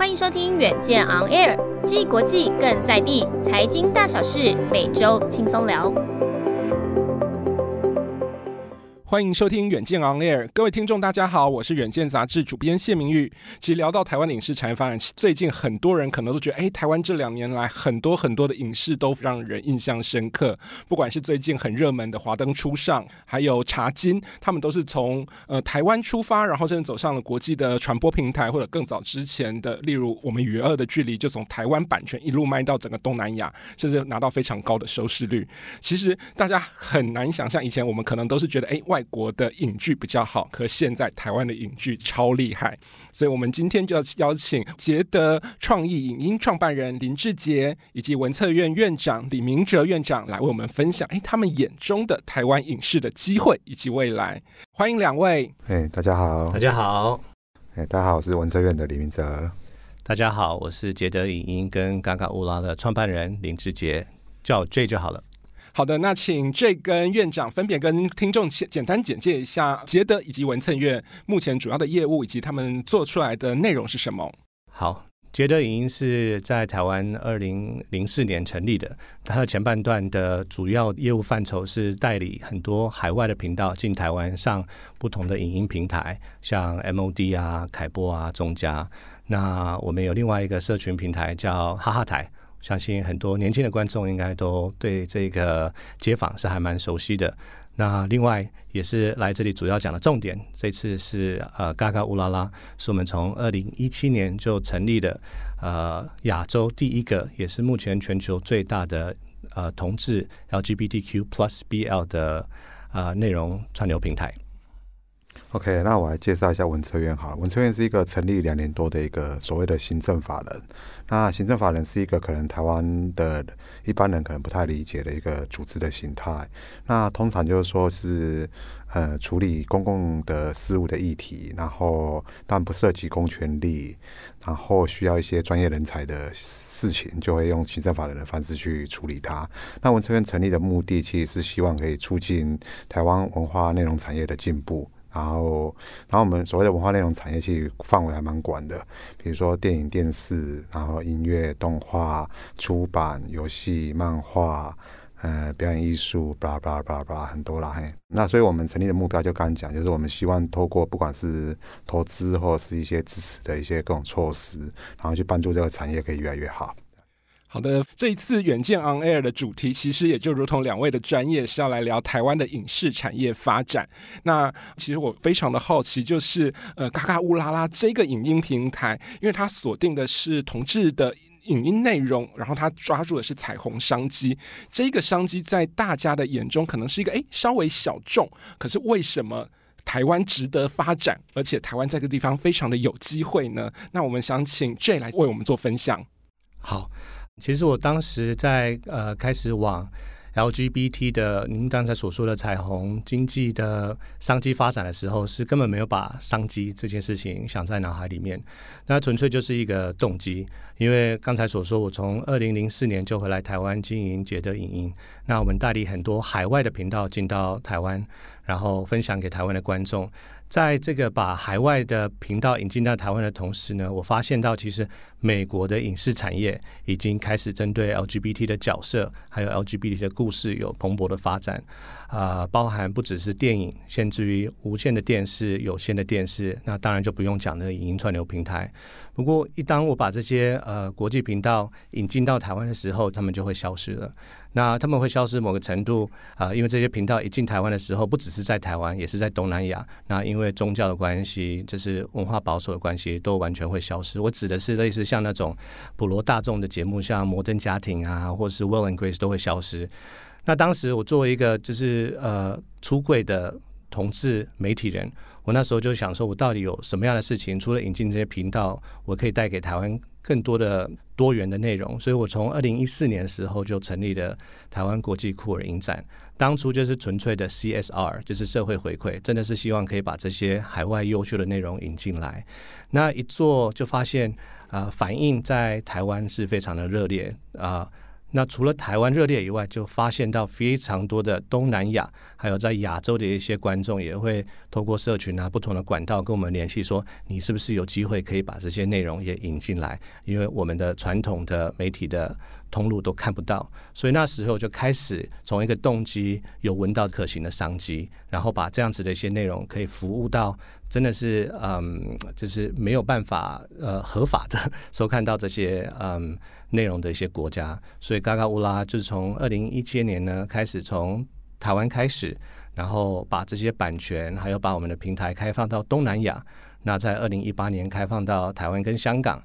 [0.00, 5.92] 欢迎收听远见 On Air，既国际更在地，财经大小事每周轻松聊。
[9.10, 13.28] 欢迎收听远见 On Air，各位听众大家好，我是远见杂志主编谢明玉。
[13.58, 20.56] 其实聊到台湾的影视产业发展，最近很多人可能都觉得，哎，台湾这两年来很多很多的影视都让人印象深刻。
[20.86, 35.44] 不管是最近很热门的《华灯初上》，还有《茶金》，他们都是从呃台湾出发，然后甚至走上了国际的传播平台，或者更早之前的，例如我们《与恶的距离》，就从台湾版权一路卖到整个东南亚，甚至拿到非常高的收视率。
[35.80, 42.78] 其实大家很难想象，以前我们可能都是觉得，哎，外外国的影剧比较好，可现在台湾的影剧超厉害，
[43.10, 54.42] 所以我们今天就要邀请杰德创意影音创办人林志杰以及文策院院长李明哲院长来为我们分享，哎，他们眼中的台湾影视的机会以及未来。
[54.72, 55.50] 欢迎两位。
[55.66, 57.18] 哎，大家好，大家好。
[57.76, 59.50] 哎，大家好，我是文策院的李明哲。
[60.02, 64.06] 大家好，我是杰德影音跟嘎嘎乌拉的创办人林志杰，
[64.44, 65.24] 叫我 J 就好了。
[65.72, 74.32] 好的，那请这跟院长分别跟听众简简单简介一下杰德以及文策院目前主要的业务以及他们做出来的内容是什么？
[74.70, 84.64] 好，杰德影音是在台湾二零零四年成立的，它的前半段的主要业务范畴是代理很多海外的频道进台湾上
[84.98, 88.88] 不同的影音平台，像 MOD 啊、凯播啊、中嘉。
[89.28, 92.28] 那我们有另外一个社群平台叫哈哈台。
[92.60, 97.36] 相信很多年轻的观众应该都对这个街访是还蛮熟悉的。
[97.76, 105.18] 那另外也是来这里主要讲的重点，这次是呃嘎嘎乌拉拉，是我们从二零一七年就成立的
[105.62, 109.16] 呃亚洲第一个，也是目前全球最大的
[109.54, 112.46] 呃同志 LGBTQ Plus BL 的
[112.92, 114.34] 呃内容串流平台。
[115.52, 117.34] OK，那我来介绍一下文策院哈。
[117.34, 120.62] 文策院是一个成立两年多的一个所谓的行政法人。
[121.08, 123.44] 那行政法人是一个可能台湾的
[123.84, 126.48] 一般人可能不太理解的一个组织的形态。
[126.86, 128.48] 那通常就是说是
[128.92, 133.96] 呃处理公共的事务的议题，然后但不涉及公权力，
[134.46, 139.50] 然后需要一些专业人才的事情，就会用行政法人的方式去处理它。
[139.82, 142.56] 那文策院成立的目的，其实是希望可以促进
[142.88, 144.88] 台湾文化内容产业的进步。
[145.12, 145.74] 然后，
[146.08, 148.80] 然后我们所谓的文化内容产业其实范围还蛮广的，
[149.16, 154.76] 比如说电影、电视，然后音乐、动画、出版、游戏、漫画，
[155.22, 157.92] 呃，表演艺术，巴拉巴拉巴拉巴拉，很多啦嘿。
[158.08, 161.56] 那所以我们成立的目标就刚刚讲，就是我们希望透过不管是
[161.86, 166.74] 投资或者是一些支持的一些各种措施，然后去帮助这个产业可以越来越好。
[167.52, 173.84] 好的，这一次远见 On Air 的主题其实也就如同两位的专业是要来聊台湾的影视产业发展。
[174.22, 181.12] 那其实我非常的好奇，就是呃，嘎嘎乌拉拉这个影音平台，因为它锁定的是同志的
[181.46, 184.38] 影音内容，然后它抓住的是彩虹商机。
[184.70, 189.44] 这个商机在大家的眼中可能是一个诶稍微小众，可是为什么
[189.84, 193.72] 台湾值得发展，而且台湾这个地方非常的有机会呢？
[193.90, 196.06] 那我们想请 J 来为我们做分享。
[196.60, 196.88] 好。
[197.40, 199.88] 其实我当时在呃开始往
[200.34, 208.40] LGBT 的您刚才所说的彩虹经济的商机发展的时候，是根本没有把商机这件事情想在脑海里面，
[208.86, 210.46] 那纯粹就是一个动机。
[210.76, 214.94] 因为刚才所说，我从二零零四年就回来台湾经营捷德影音，
[215.26, 218.06] 那我们代理很多海外的频道进到台湾，
[218.44, 220.08] 然后分享给台湾的观众。
[220.48, 224.88] 在这个把海外的频道引进到台湾的同时呢，我发现到其实
[225.20, 231.62] 美国的影视产业已经开始针对 LGBT 的角色，还有 LGBT 的故事有蓬勃的发展，
[232.08, 238.72] 啊、呃，包含不只是电影，甚至于无线的电视、有线的电视，那当然就不用讲那个影音串流平台。
[239.12, 244.10] 不过，一当我把这些呃国际频道引进到台湾的时候，他们就会消失了。
[244.52, 249.86] 那他们会消失某个程度啊、因为这些频道一进台湾的时候，不只是在台湾，也是在东南亚。
[250.08, 254.18] 那因为宗教的关系，就是文化保守的关系，都完全会消失。
[254.18, 255.56] 我指的是类似像那种
[255.96, 259.88] 普罗大众的节目，像《摩登家庭》啊，或是《Will and Grace》都会消失。
[260.44, 263.52] 那当时我作为一个就是呃出柜的
[263.90, 265.10] 同志媒体人，
[265.42, 271.98] 我那时候就想说，我到底有什么样的事情，除了引进这些频道，我可以带给台湾更多的多元的内容。
[271.98, 274.36] 所以我从二零一四年的时候就成立了
[274.70, 276.04] 台湾国际酷儿影展。
[276.36, 282.42] 当初就是纯粹的 CSR，就是社会回馈，真的是希望可以把这些海外优秀的内容引进来。
[282.92, 284.34] 那一做就发现，
[284.70, 287.88] 啊、反应在台湾是非常的热烈啊。
[288.32, 300.00] 那除了台湾热烈以外，就发现到非常多的东南亚，还有在亚洲的一些观众也会透过社群啊、不同的管道跟我们联系，说你是不是有机会可以把这些内容也引进来？
[300.24, 302.36] 因为我们的传统的媒体的
[302.70, 310.56] 通路都看不到，所以那时候就开始从一个动机有闻到可行的商机，然后把这样子的一些内容可以服务到
[310.88, 316.38] 真的是嗯，就是没有办法呃合法的收看到这些嗯。
[316.70, 321.26] 内容的一些国家，所以嘎嘎乌拉就是从二零一七年呢开始从
[321.58, 322.36] 台湾开始，
[322.74, 326.44] 然后把这些版权还有把我们的平台开放到东南亚。
[326.82, 329.42] 那在二零一八年开放到台湾跟香港，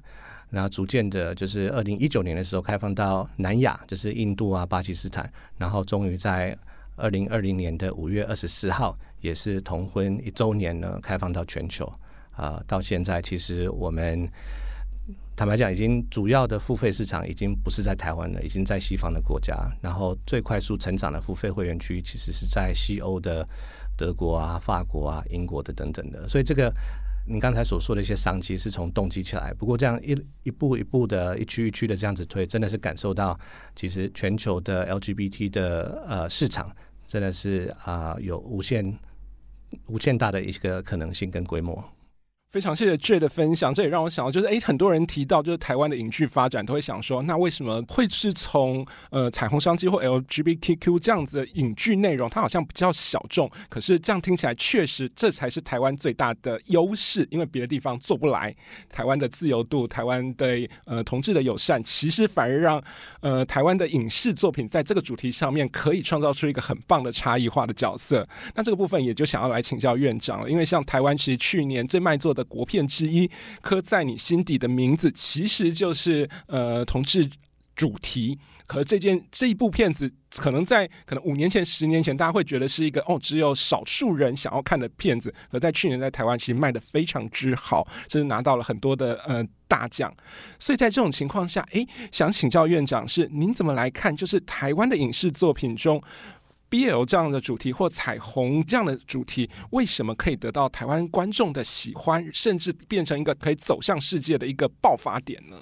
[0.50, 6.56] 那逐渐的就是二零一九年的时候开放到南亚，就是印度啊、巴基斯坦，然后终于在
[6.96, 11.84] 二零二零年的五月二十四号，也是同婚一周年呢，开放到全球。
[12.30, 14.28] 啊、呃，到现在其实我们。
[15.36, 19.54] 坦白讲，已经主要的付费市场已经不是在台湾了，已经在西方的国家。
[19.82, 23.46] 然后最快速成长的付费会员区，其实是在西欧的
[23.98, 26.26] 德国啊、法国啊、英国的等等的。
[26.26, 26.72] 所以这个
[27.28, 29.52] 你刚才所说的一些商机是从动机起来。
[29.52, 33.38] 不过这样一一步一步的、一区一区的这样子推，真的是感受到
[33.74, 36.74] 其实全球的 LGBT 的呃市场
[37.06, 38.98] 真的是啊、有无限
[39.88, 41.84] 无限大的一个可能性跟规模。
[42.52, 58.54] 非常谢谢 J 的分享，这也让我想到，就是哎，很多人提到就是台湾的影剧发展，都会想说，那为什么会是从呃彩虹商机或 LGBTQ 这样子的影剧内容，它好像比较小众，可是这样听起来确实这才是台湾最大的优势，因为别的地方做不来。
[58.88, 62.82] 台湾的自由度，台湾的呃同志的友善，其实反而让
[63.20, 68.26] 呃台湾的影视作品在这个主题上面可以创造出一个很棒的差异化的角色。
[68.54, 72.46] 那这个部分也就想要来请教院长了，因为像台湾其实去年最卖座的。
[72.56, 73.28] 国片之一，
[73.60, 77.28] 刻在你心底的名字，其实就是呃同志
[77.74, 78.38] 主题。
[78.66, 85.32] 可这件这一部片子，可能在可能五年前、十年前，大家会觉得是一个哦，只有少数人想要看的片子。
[85.50, 90.12] 可在去年在台湾，其实卖得非常之好，甚至拿到了很多的呃大奖。
[90.58, 94.16] 所以在这种情况下，诶，想请教院长是您怎么来看？
[94.16, 96.02] 就是台湾的影视作品中。
[96.70, 105.56] BL 这样的主题或彩虹这样的主题，为什么可以得到台湾观众的喜欢，甚至变成一个可以走向世界的一个爆发点呢？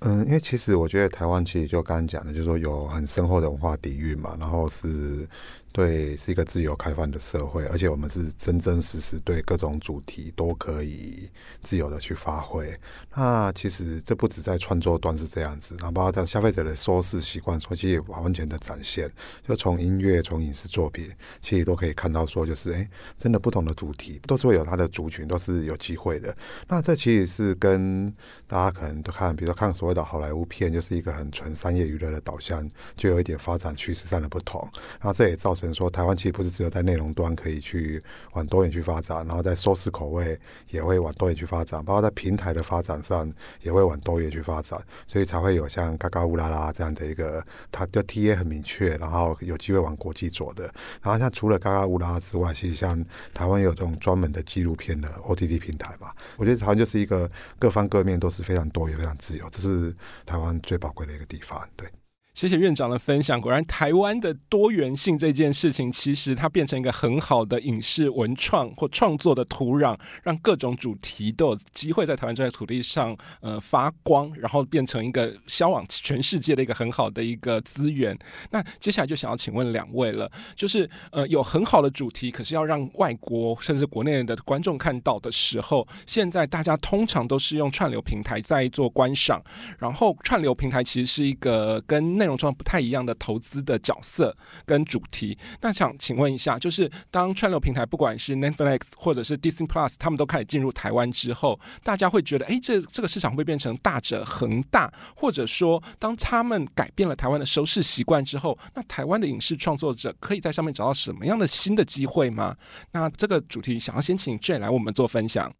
[0.00, 5.28] 嗯，因为其实我觉得台湾其实就刚刚讲的，就是说有很深厚的文化底蕴嘛，然后是。
[5.72, 11.30] 对，是一个自由开放的社会，而且我们是真真实实对各种主题都可以
[11.62, 12.74] 自由的去发挥。
[13.14, 19.10] 那其实这不止在创作端是这样子，然后包括在消费者的收视习惯，其实也完全的展现。
[19.46, 21.08] 就从音乐、从影视作品，
[21.40, 26.36] 其实都可以看到说，就是哎，真的不同的主题都是会有它的族群，都是有机会的。
[26.66, 28.12] 那这其实是跟
[28.48, 34.68] 大家可能都看，比如说看所谓的好莱坞片，就是一个很纯商业娱乐的导向，就有一点发展趋势上的不同。
[35.00, 35.70] 那这也造成。
[35.70, 38.02] 等于说，台湾其实不是只有在内容端可以去
[38.32, 40.38] 往多元去发展，然后在收视口味
[40.70, 43.30] 也会往多元去发展，包括在平台的发展上
[43.60, 50.64] 也会往多元去发展，所以才会有像嘎嘎乌拉拉这样的一个，它的 TA 很明确，然后有机会往国际走的。
[51.02, 61.86] 然后像除了嘎嘎乌拉拉之外，其实像台湾有这种专门的纪录片的 OTT 平台嘛，我觉得台湾就是一个各方各面都是非常多元、非常自由，这是台湾最宝贵的一个地方，对。
[62.32, 63.40] 谢谢院长的分享。
[63.40, 78.16] 果然，台湾的多元性这件事情，其实它变成一个很好的影视文创或创作的土壤，让各种主题都有机会在台湾这块土地上呃发光，然后变成一个销往全世界的一个很好的一个资源。
[78.50, 89.42] 那接下来就想要请问两位了，就是呃有很好的主题，可是要让外国甚至国内的观众看到的时候，现在大家通常都是用串流平台在做观赏，
[89.78, 94.36] 然后串流平台其实是一个跟内容状不太一样的投资的角色
[94.66, 112.54] 跟主题，那想请问一下，就是当串流平台不管是 Netflix 或者是 Disney Plus，他们都开始进入台湾之后，大家会觉得，哎，这这个市场会变成大者恒大，或者说，当他们改变了台湾的收视习惯之后，那台湾的影视创作者可以在上面找到什么样的新的机会吗？
[112.92, 115.50] 那这个主题想要先请 J 来我们做分享。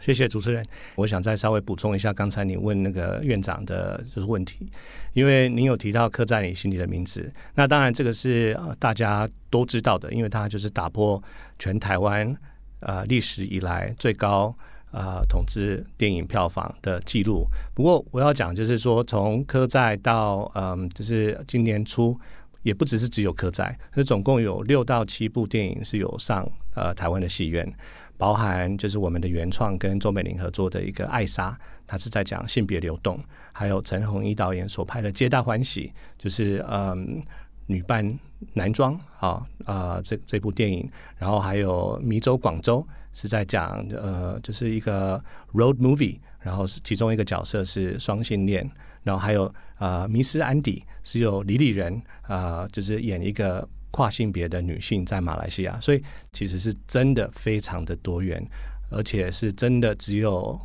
[0.00, 0.64] 谢谢主持人，
[0.94, 4.68] 我想再稍微补充一下刚才你问那个院长的就是问题，
[5.12, 11.22] 因为您有提到刻在你心里的名字，那当然这个是大家都知道的，因为它就是打破
[11.58, 12.34] 全台湾
[12.80, 14.54] 呃历史以来最高
[14.92, 17.46] 呃统治电影票房的记录。
[17.74, 22.18] 不过我要讲就是说，从刻在到嗯、就是今年初，
[22.62, 27.70] 也不只是只有刻在，那总共有六到七部电影是有上呃台湾的戏院。
[28.18, 31.50] 包含就是我们的原创跟周美玲合作的一个《爱莎》，
[31.86, 33.16] 它是在讲性别流动；
[33.52, 37.22] 还有陈鸿一导演所拍的《皆大欢喜》，就是嗯
[37.66, 38.18] 女扮
[38.54, 40.90] 男装啊啊、这这部电影。
[41.16, 42.84] 然后还有《迷走广州》
[43.18, 45.22] 是在讲呃就是一个
[45.54, 48.68] road movie，然后是其中一个角色是双性恋。
[49.04, 49.44] 然后还有
[49.76, 53.66] 啊、呃《迷失安迪》是由李李仁啊就是演一个。
[53.90, 56.02] 跨性别的女性在马来西亚，所以
[56.32, 58.44] 其实是真的非常的多元，
[58.90, 60.58] 而且是真的只有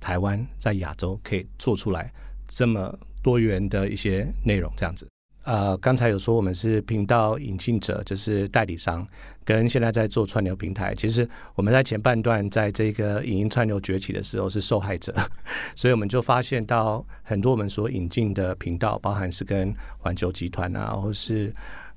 [0.00, 2.12] 台湾在亚洲可以做出来
[2.48, 5.06] 这么多元的一些内容，这样子。
[5.44, 9.04] 呃，刚才有说我们是频道引进者，就是代理商，
[9.44, 10.94] 跟现在在做串流平台。
[10.94, 15.12] 其实我们在前半段在这个影音串流崛起的时候是受害者，
[15.74, 21.52] 所以我们就发现到很多我们所引进的频道，包含是跟环球集团啊，或是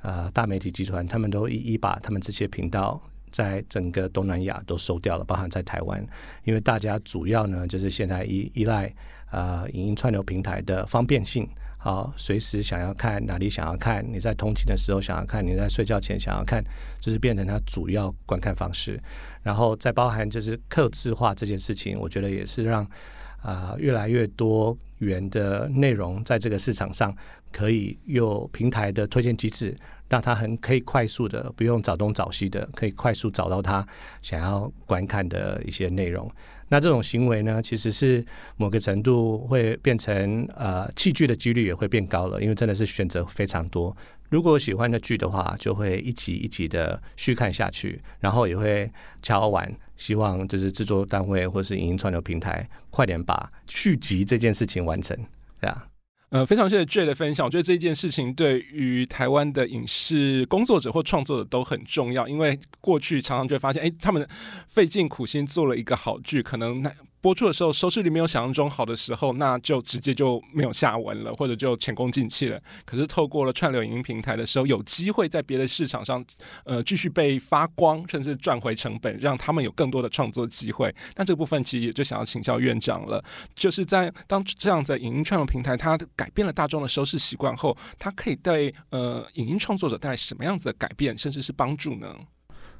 [0.05, 6.05] 呃，大媒体集团他们都一一把他们这些频道在整个东南亚都收掉了，包含在台湾，
[6.43, 8.93] 因为大家主要呢就是现在依依赖
[9.31, 16.63] 呃影音串流平台的方便性，好，随时想要看哪里想要看，你在通勤的时候想要看，你在睡觉前想要看，
[17.01, 19.01] 就是变成它主要观看方式。
[19.41, 22.87] 然后再包含就是客制化这件事情，我觉得也是让
[23.41, 27.15] 啊、越来越多元的内容在这个市场上
[27.51, 29.77] 可以有平台的推荐机制。
[30.07, 33.85] 让他很可以快速的，不用找东找西的，可以快速找到他
[34.21, 36.29] 想要观看的一些内容。
[36.67, 38.25] 那这种行为呢，其实是
[38.57, 43.95] 某个程度会变成呃弃剧的几率也会变高了，因为真的是选择非常多。
[44.29, 55.15] 如果喜欢的剧的话，就会一集一集的续看下去，然后也会敲完，希望就是制作单位或是影音串流平台快点把续集这件事情完成，
[55.61, 55.85] 对啊。
[56.35, 57.45] 呃，非常谢谢 Jay 的分享。
[57.45, 64.27] 我觉得这件事情对于台湾的影视工作者或创作者都很重要，因为过去常常就会发现，哎，他们
[64.67, 66.91] 费尽苦心做了一个好剧，可能那。
[67.25, 72.61] 播出的时候收视率没有想象中好的时候，那就直接就没有下文了，或者就前功尽弃了。
[72.85, 76.23] 可是透过了串流影音平台的时候，有机会在别的市场上，
[76.65, 80.93] 呃，继续被发光，甚至赚回成本，让他们有更多的创作机会。
[81.15, 92.15] 那这个部分其实也就想要请教院长了，就是在当这样的影音串流平台它改变了大众的收视习惯后，它可以对呃影音创作者带来什么样子的改变，甚至是帮助呢？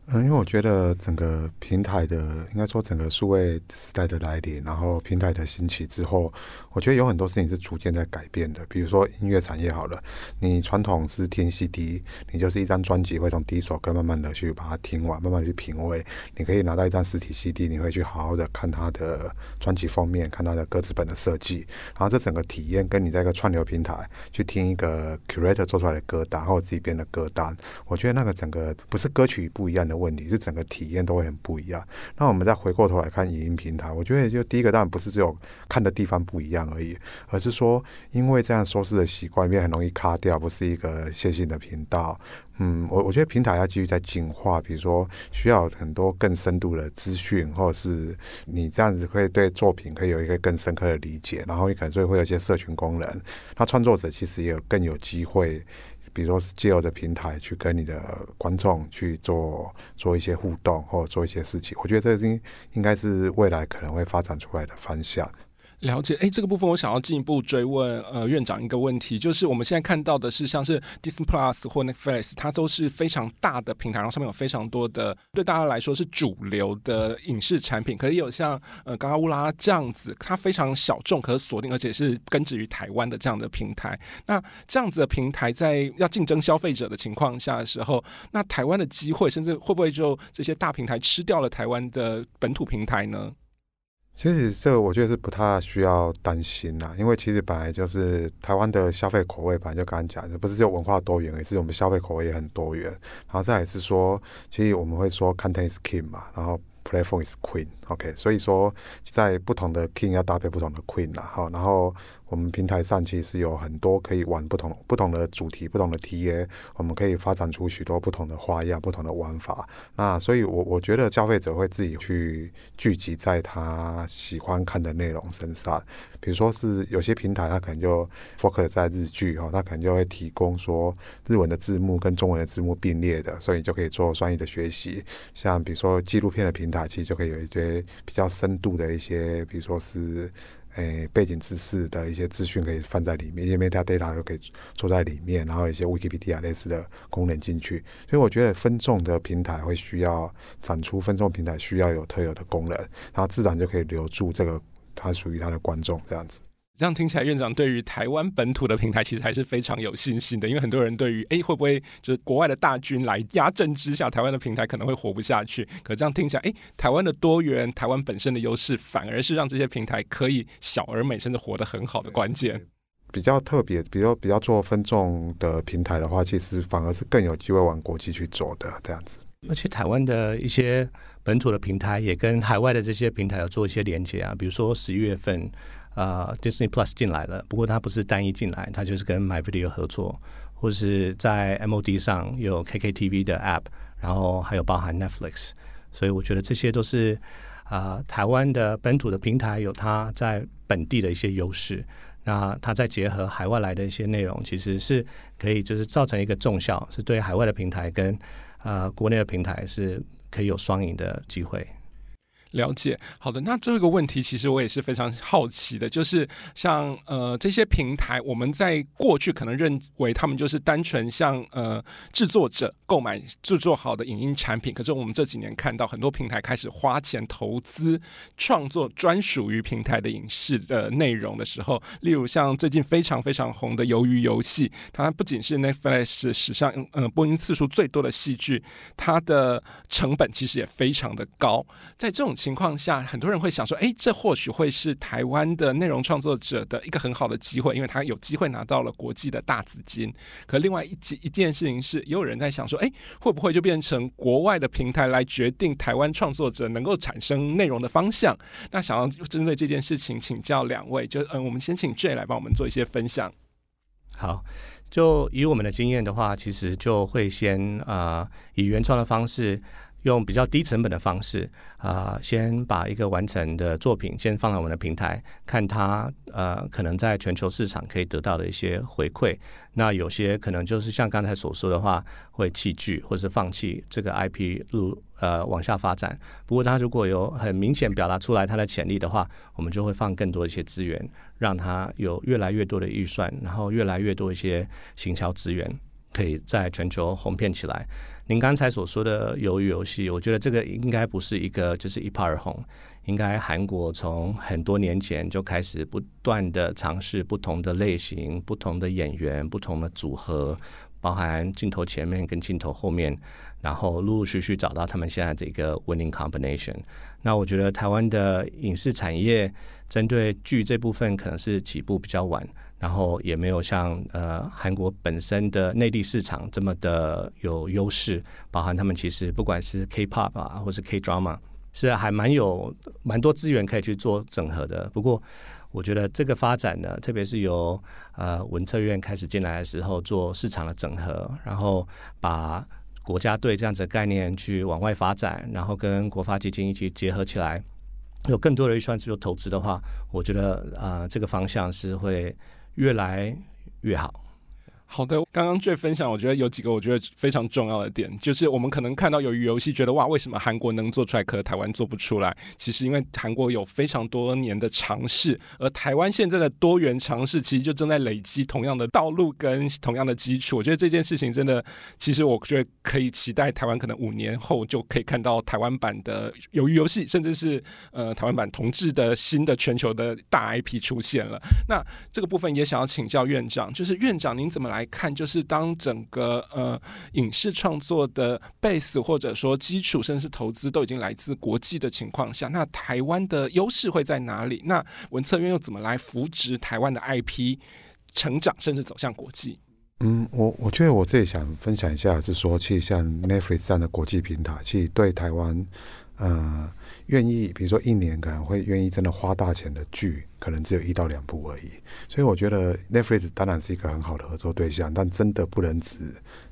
[0.07, 2.17] 嗯，因为我觉得整个平台的，
[2.53, 6.31] 应该说整个数位时代的来临，然后平台的兴起之后，
[6.73, 8.63] 我觉得有很多事情是逐渐在改变的。
[8.69, 9.99] 比如说音乐产业好了，
[10.39, 16.05] 你传统是听 CD，你就是一张专辑会从第一首歌慢慢的去把它听完，慢慢去品味。
[16.37, 21.65] 你可以拿到一张实体 CD，你会去好好的看它的专辑封面，看它的歌词本的设计，
[21.97, 27.57] 然后这整个体验跟你在一个串流平台去听一个 curator 做出来的歌单，或者自己编的歌单，
[27.87, 29.94] 我觉得那个整个不是歌曲不一样的。
[29.95, 31.85] 问题是整个体验都会很不一样。
[32.17, 35.35] 那我们再回过头来看影音平台，我觉得就第一个当然不是只有
[35.69, 36.97] 看的地方不一样而已，
[37.27, 42.19] 而是说因为这样收视的习惯，变很容易卡掉，不是一个线性的频道。
[42.57, 53.21] 嗯，我我觉得平台要继续在进化，比如说需要很多更深度的资讯，或者是你这样子可以对作品可以有一个更深刻的理解，然后你可能就会有一些社群功能。
[53.57, 55.61] 那创作者其实也有更有机会。
[56.15, 62.41] 比如说是借由的平台去跟你的观众去做做一些互动，或者做一些事情，我觉得这应
[62.71, 65.29] 应该是未来可能会发展出来的方向。
[65.81, 83.99] 了解，哎，这个部分我想要进一步追问，呃，院长一个问题，就是我们现在看到的是像是 Disney Plus 或 Netflix，它都是非常大的平台，然后上面有非常多的对大家来说是主流的影视产品，可是有像呃刚刚乌拉这样子，它非常小众，可是锁定，而且是根植于台湾的这样的平台。
[84.25, 93.31] 那这样子的平台在要竞争消费者的情况下的时候，那台湾的机会，甚至会不会就这些大平台吃掉了台湾的本土平台呢？
[94.15, 102.85] 其实这个我觉得是不太需要担心啦，因为其实本来就是台湾的消费口味，本来就刚刚讲的，不是只有文化多元，也是我们消费口味也很多元。
[102.85, 111.93] 然后再也是说，其实我们会说 content is king 嘛，然后 platform is queen，OK，所以说在不同的 king 要搭配不同的 queen 啦，好，然后。
[112.27, 119.67] 我们平台上其实有很多可以玩不同不同的主题、不同的 TA，我们可以发展出许多不同的花样、不同的玩法。
[119.95, 125.81] 那所以我，我觉得消费者会自己去聚集在他喜欢看的内容身上。
[126.19, 128.07] 比如说是有些平台，它可能就
[128.39, 130.93] focus 在日剧哈，它可能就会提供说
[131.27, 135.03] 日文的字幕跟中文的字幕并列的，所以你就可以做双语的学习。
[135.33, 136.65] 像比如说纪录片的平。
[136.65, 140.29] 台，其实就可以有一些比较深度的一些，比如说是。
[140.75, 144.39] 诶，背景知识的一些资讯可以放在里面，因为 metadata 又可以
[144.73, 147.83] 做在里面，然后一些 Wikipedia 类似的功能进去。
[148.09, 154.61] 所以我觉得分众的平台会需要产出分众平台需要有特有的功能，然后自然就可以留住这个
[154.93, 156.39] 它属于它的观众这样子。
[156.77, 165.65] 这样听起来，院长对于台湾本土的平台其实还是非常有信心的，因为很多人对于哎会不会就是国外的大军来压阵之下，台湾的平台可能会活不下去。
[165.83, 172.61] 可这样听起来，哎，台湾的多元，台湾本身的优势，反而是让这些平台可以小而美，甚至活得很好的关键。
[173.13, 179.17] 比较特别，比较比较做分众的平台的话，其实反而是更有机会往国际去走的这样子。
[179.47, 180.89] 而且台湾的一些
[181.23, 185.49] 本土的平台也跟海外的这些平台有做一些连接啊，比如说十一月份。
[185.95, 190.21] 啊、，Disney Plus 进来了，不过它不是单一进来，它就是跟 MyVideo 合作，
[190.53, 193.63] 或是在 MOD 上有 KKTV 的 App，
[193.99, 195.51] 然后还有包含 Netflix，
[195.91, 197.17] 所以我觉得这些都是
[197.63, 201.83] 啊、台湾的本土的平台有它在本地的一些优势，
[202.23, 205.03] 那它再结合海外来的一些内容，其实是
[205.39, 208.15] 可以就是造成一个重效，是对海外的平台跟
[208.59, 211.65] 啊、国内的平台是可以有双赢的机会。
[212.55, 213.41] 了解，好的。
[213.41, 221.83] 那最后一个问题，其实我也是非常好奇的，就是像呃这些平台，我们在过去可能认为他们就是单纯像呃
[222.13, 227.99] 制作者购买制作好的影音产品，可是我们这几年看到很多平台开始花钱投资
[228.37, 238.63] 创作专属于平台的影视的内容的时候，例如像最近非常非常红的《鱿鱼游戏》，它不仅是 Netflix 史上呃播映次数最多的戏剧，
[238.95, 241.65] 它的成本其实也非常的高，
[241.97, 242.33] 在这种。
[242.45, 250.13] 情况下，很多人会想说：“哎，这或许会是台湾的内容创作者的一个很好的机会，因为他有机会拿到了国际的大资金。”
[250.45, 258.37] 可另外一件一件事情是，也有人在想说：“哎，会不会就变成国外的平台来决定台湾创作者能够产生内容的方向？”
[258.69, 263.33] 那想要针对这件事情请教两位，就嗯，我们先请 J 来帮我们做一些分享。
[264.17, 264.45] 好，
[264.91, 269.59] 就以我们的经验的话，其实就会先啊、以原创的方式。
[270.05, 279.35] 用比较低成本的方式，啊、先把一个完成的作品先放在我们的平台，看它呃可能在全球市场可以得到的一些回馈。
[279.73, 286.17] 那有些可能就是像刚才所说的话，会弃剧或是放弃这个 IP 路呃往下发展。
[286.45, 294.65] 不过它如果有很明显表达出来它的潜力的话，我们就会放更多一些资源，让它有越来越多的预算，然后越来越多一些
[294.95, 295.67] 行销资源，
[296.15, 297.85] 可以在全球红遍起来。
[298.27, 302.57] 您刚才所说的鱿鱼游戏，我觉得这个应该不是一个就是一炮而红，
[303.03, 310.57] 应该韩国从很多年前就开始不断的尝试不同的类型、不同的演员、不同的组合，
[311.01, 313.15] 包含镜头前面跟镜头后面，
[313.61, 316.75] 然后陆陆续续找到他们现在这个 winning combination。
[317.21, 319.53] 那我觉得台湾的影视产业
[319.89, 322.47] 针对剧这部分可能是起步比较晚。
[322.85, 331.35] 然后也没有像呃韩国本身的内地市场这么的有优势，包含他们其实不管是 K-pop 啊，或是 K-drama，
[331.73, 332.71] 是还蛮有
[333.01, 334.87] 蛮多资源可以去做整合的。
[334.93, 335.19] 不过
[335.71, 337.81] 我觉得这个发展呢，特别是由
[338.17, 341.87] 呃文策院开始进来的时候做市场的整合，然后
[342.21, 342.63] 把
[343.01, 347.63] 国家队这样子的概念去往外发展，然后跟国发基金一起结合起来，
[348.27, 352.35] 有更多的预算去做投资的话，我觉得啊、这个方向是会。
[352.75, 353.35] 越来
[353.81, 354.24] 越好。
[354.95, 362.33] 好的，刚刚 J 分享，我觉得有几个我觉得非常重要的点，就是我们可能看到鱿鱼游戏，觉得哇，为什么韩国能做出来，可台湾做不出来？
[362.55, 370.55] 其实因为韩国有非常多年的尝试，而台湾现在的多元尝试，其实就正在累积同样的道路跟同样的基础。
[370.55, 371.61] 我觉得这件事情真的，
[371.99, 381.37] 其实我觉得可以期待台湾可能五年后就可以看到台湾版的鱿鱼游戏，甚至是呃台湾版同志的新的全球的大 IP 出现了。
[381.67, 384.84] 那这个部分也想要请教院长，就是院长您怎么来？
[384.85, 386.79] 看，就是当整个呃
[387.13, 394.61] 影视创作的 base 或者说基础，甚至是投资都已经来自国际的情况下，那台湾的优势会在哪里？
[394.65, 397.57] 那文策院又怎么来扶植台湾的 IP
[398.13, 399.59] 成长，甚至走向国际？
[399.99, 405.65] 嗯，我我觉得我自己想分享一下，是说，其实像 Netflix 这样的国际平台，其实对台湾，
[406.17, 406.71] 呃。
[407.07, 411.69] 愿意，比如说一年可能会愿意真的花大钱的剧，可能只有一到两部而已。
[412.07, 415.97] 所以我觉得 Netflix 当然是一个很好的合作对象，但真的不能只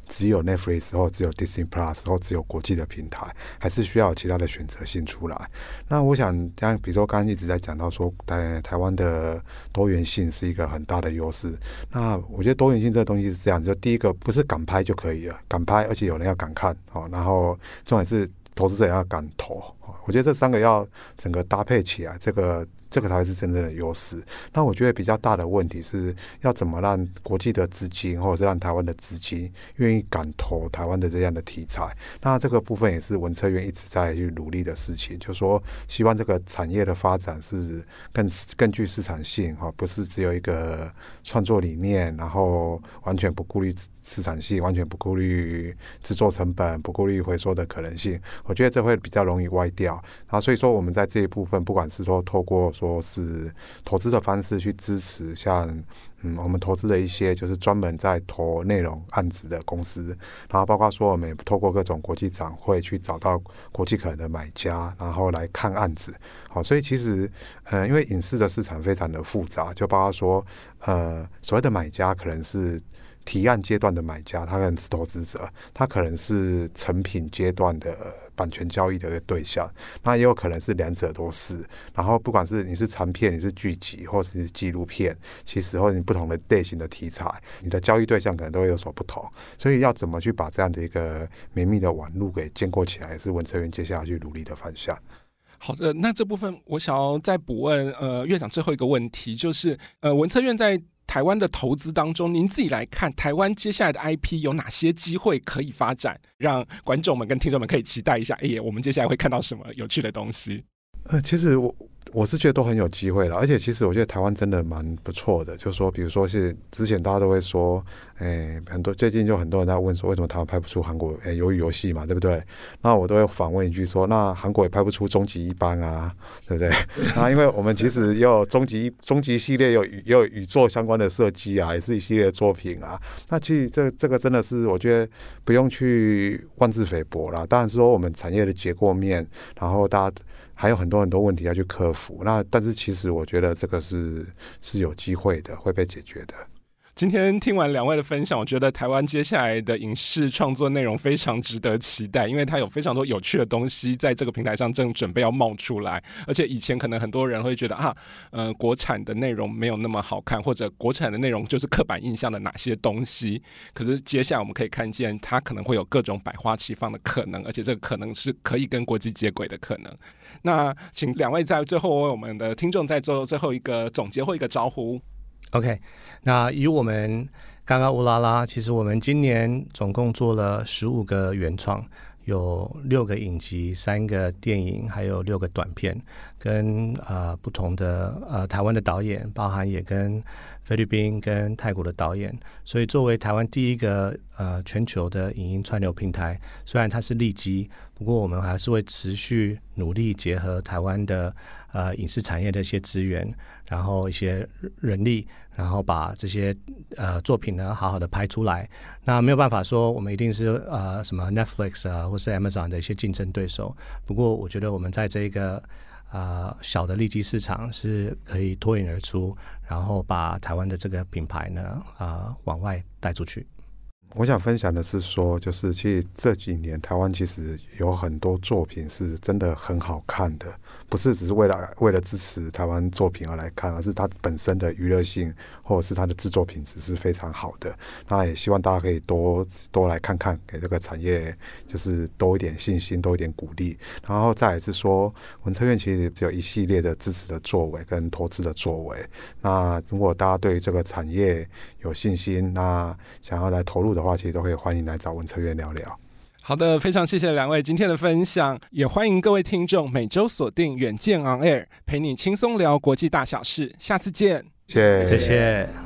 [0.08, 5.50] 只有 Netflix 或只有 Disney Plus 或只有国际的平台，还是需要其他的选择性出来。
[5.88, 11.58] 那我想，像比如说刚刚一直在讲到说，台台湾的多元性是一个很大的优势。
[11.92, 18.30] 那我觉得多元性这个东西是这样，就第一个不是敢拍就可以了，敢拍而且有人要敢看，好，然后重点是。
[18.56, 19.64] 投资者要敢投。
[20.06, 20.88] 我觉得这三个要
[21.18, 22.66] 整个搭配起来，这个。
[22.94, 24.24] 这个才是真正的优势。
[24.54, 31.92] 那我觉得比较大的问题是要怎么让国际的资金，或者是让台湾的资金愿意敢投台湾的这样的题材。
[32.22, 48.22] 那这个部分也是文策院一直在去努力的事情，就是说希望这个产业的发展是更更具市场性哈，不是只有一个创作理念，然后完全不顾虑市场性，完全不顾虑制作成本，不顾虑回收的可能性。
[48.46, 49.94] 我觉得这会比较容易歪掉。
[50.28, 53.54] 然后所以说我们在这一部分，不管是说透过说是
[53.84, 55.68] 投资的方式去支持，像
[56.22, 60.18] 嗯，我们投资的一些就是专门在投内容案子的公司，
[60.50, 66.16] 然后包括说我们也透过各种国际展会去找到国际可能的买家，然后来看案子。
[66.50, 67.30] 好，所以其实
[67.66, 70.46] 呃，因为影视的市场非常的复杂，就包括说
[70.80, 72.82] 呃，所谓的买家可能是。
[73.26, 77.96] 提案阶段的买家，他可能是投资者，他可能是成品阶段的
[78.36, 79.72] 版权交易的一个对象，
[80.04, 81.64] 那也有可能是两者都是。
[81.94, 87.32] 然后，不管是你是长片，你是剧集，或是纪录片，其实或者你不同的类型的题材，
[87.62, 89.24] 你的交易对象可能都会有所不同。
[89.58, 94.98] 所以，要怎么去把这样的一个绵密的网路给建构起来，是文策院接下来去努力的方向。
[95.60, 100.82] 好的，那这部分我想要再补问呃院长最后一个问题，就是呃文策院在。
[101.06, 108.34] 台湾的投资当中，您自己来看，台湾接下来的 IP 有哪些机会可以发展，让观众们跟听众们可以期待一下？
[108.42, 110.64] 哎呀，我们接下来会看到什么有趣的东西？
[111.06, 111.76] 呃，其实我。
[112.14, 115.58] 我是觉得都很有机会了，而且其实我觉得台湾真的蛮不错的。
[115.58, 117.84] 就是说，比如说是之前大家都会说，
[118.20, 122.42] 诶、很多最近就很多人在问说，为什么台湾拍不出韩国诶鱿鱼游戏嘛，对不对？
[122.82, 126.14] 那我都会反问一句说，那韩国也拍不出终极一班啊，
[126.48, 126.72] 对不对？
[127.18, 133.02] 那因为我们其实也有终极终极系列有也有宇宙相关的设计啊，也是一系列作品啊。
[133.30, 135.12] 那其实这这个真的是我觉得
[135.44, 137.44] 不用去妄自菲薄啦。
[137.50, 139.26] 当然说我们产业的结构面，
[139.60, 140.16] 然后大家。
[140.54, 144.26] 还有很多很多问题要去克服，那但是其实我觉得这个是
[144.62, 146.34] 是有机会的，会被解决的。
[146.96, 156.02] 今天听完两位的分享，我觉得台湾接下来的影视创作内容非常值得期待，因为它有非常多有趣的东西在这个平台上正准备要冒出来。
[156.28, 157.96] 而且以前可能很多人会觉得啊，
[158.30, 163.42] 呃，国产的内容没有那么好看，或者国产的内容就是刻板印象的哪些东西。
[163.74, 169.92] 可是接下来我们可以看见，它可能会有各种百花齐放的可能，而且这个可能是可以跟国际接轨的可能。
[170.44, 175.02] 那请两位在最后为我们的听众再做最后一个总结或一个招呼。
[175.54, 175.80] OK，
[176.24, 177.30] 那以我们
[177.64, 181.86] 刚刚乌拉拉，其实我们今年总共做了十五个原创，
[182.26, 185.96] 有六个影集、三个电影，还有六个短片，
[186.40, 190.24] 跟呃不同的呃台湾的导演，包含也跟
[190.64, 192.36] 菲律宾跟泰国的导演。
[192.66, 201.32] 所以作为台湾第一个呃全球的影音串流平台，虽然它是利基，不过我们还是会持续努力结合台湾的
[201.74, 203.32] 呃影视产业的一些资源，
[203.68, 204.48] 然后一些
[204.82, 205.28] 人力。
[205.56, 206.56] 然后把这些
[206.98, 208.70] 呃作品呢好好的拍出来，
[209.04, 213.76] 那没有办法说我们一定是呃什么 Netflix 啊或是 Amazon 的一些竞争对手。
[214.06, 215.62] 不过我觉得我们在这个
[216.10, 219.36] 啊、小的利基市场是可以脱颖而出，
[219.68, 223.48] 然后把台湾的这个品牌呢啊、往外带出去。
[224.16, 230.46] 我想分享的是说，就是其实这几年台湾其实有很多作品是真的很好看的。
[230.94, 237.76] 不是只是为了为了支持台湾作品而来看，而是它本身的娱乐性或者是它的制作品质是非常好的。
[238.08, 241.36] 那也希望大家可以多多来看看，给这个产业
[241.68, 243.76] 就是多一点信心，多一点鼓励。
[244.08, 245.12] 然后再来是说，
[245.46, 248.96] 文策院其实只有一系列的支持的作为跟投资的作为。
[249.42, 256.03] 那如果大家对这个产业有信心，那想要来投入的话，其实都可以欢迎来找文策院聊聊。
[256.46, 263.74] 好的，非常谢谢两位今天的分享，也欢迎各位听众每周锁定远见 On Air，陪你轻松聊国际大小事。
[263.80, 265.18] 下次见，谢谢。
[265.18, 265.83] 谢谢。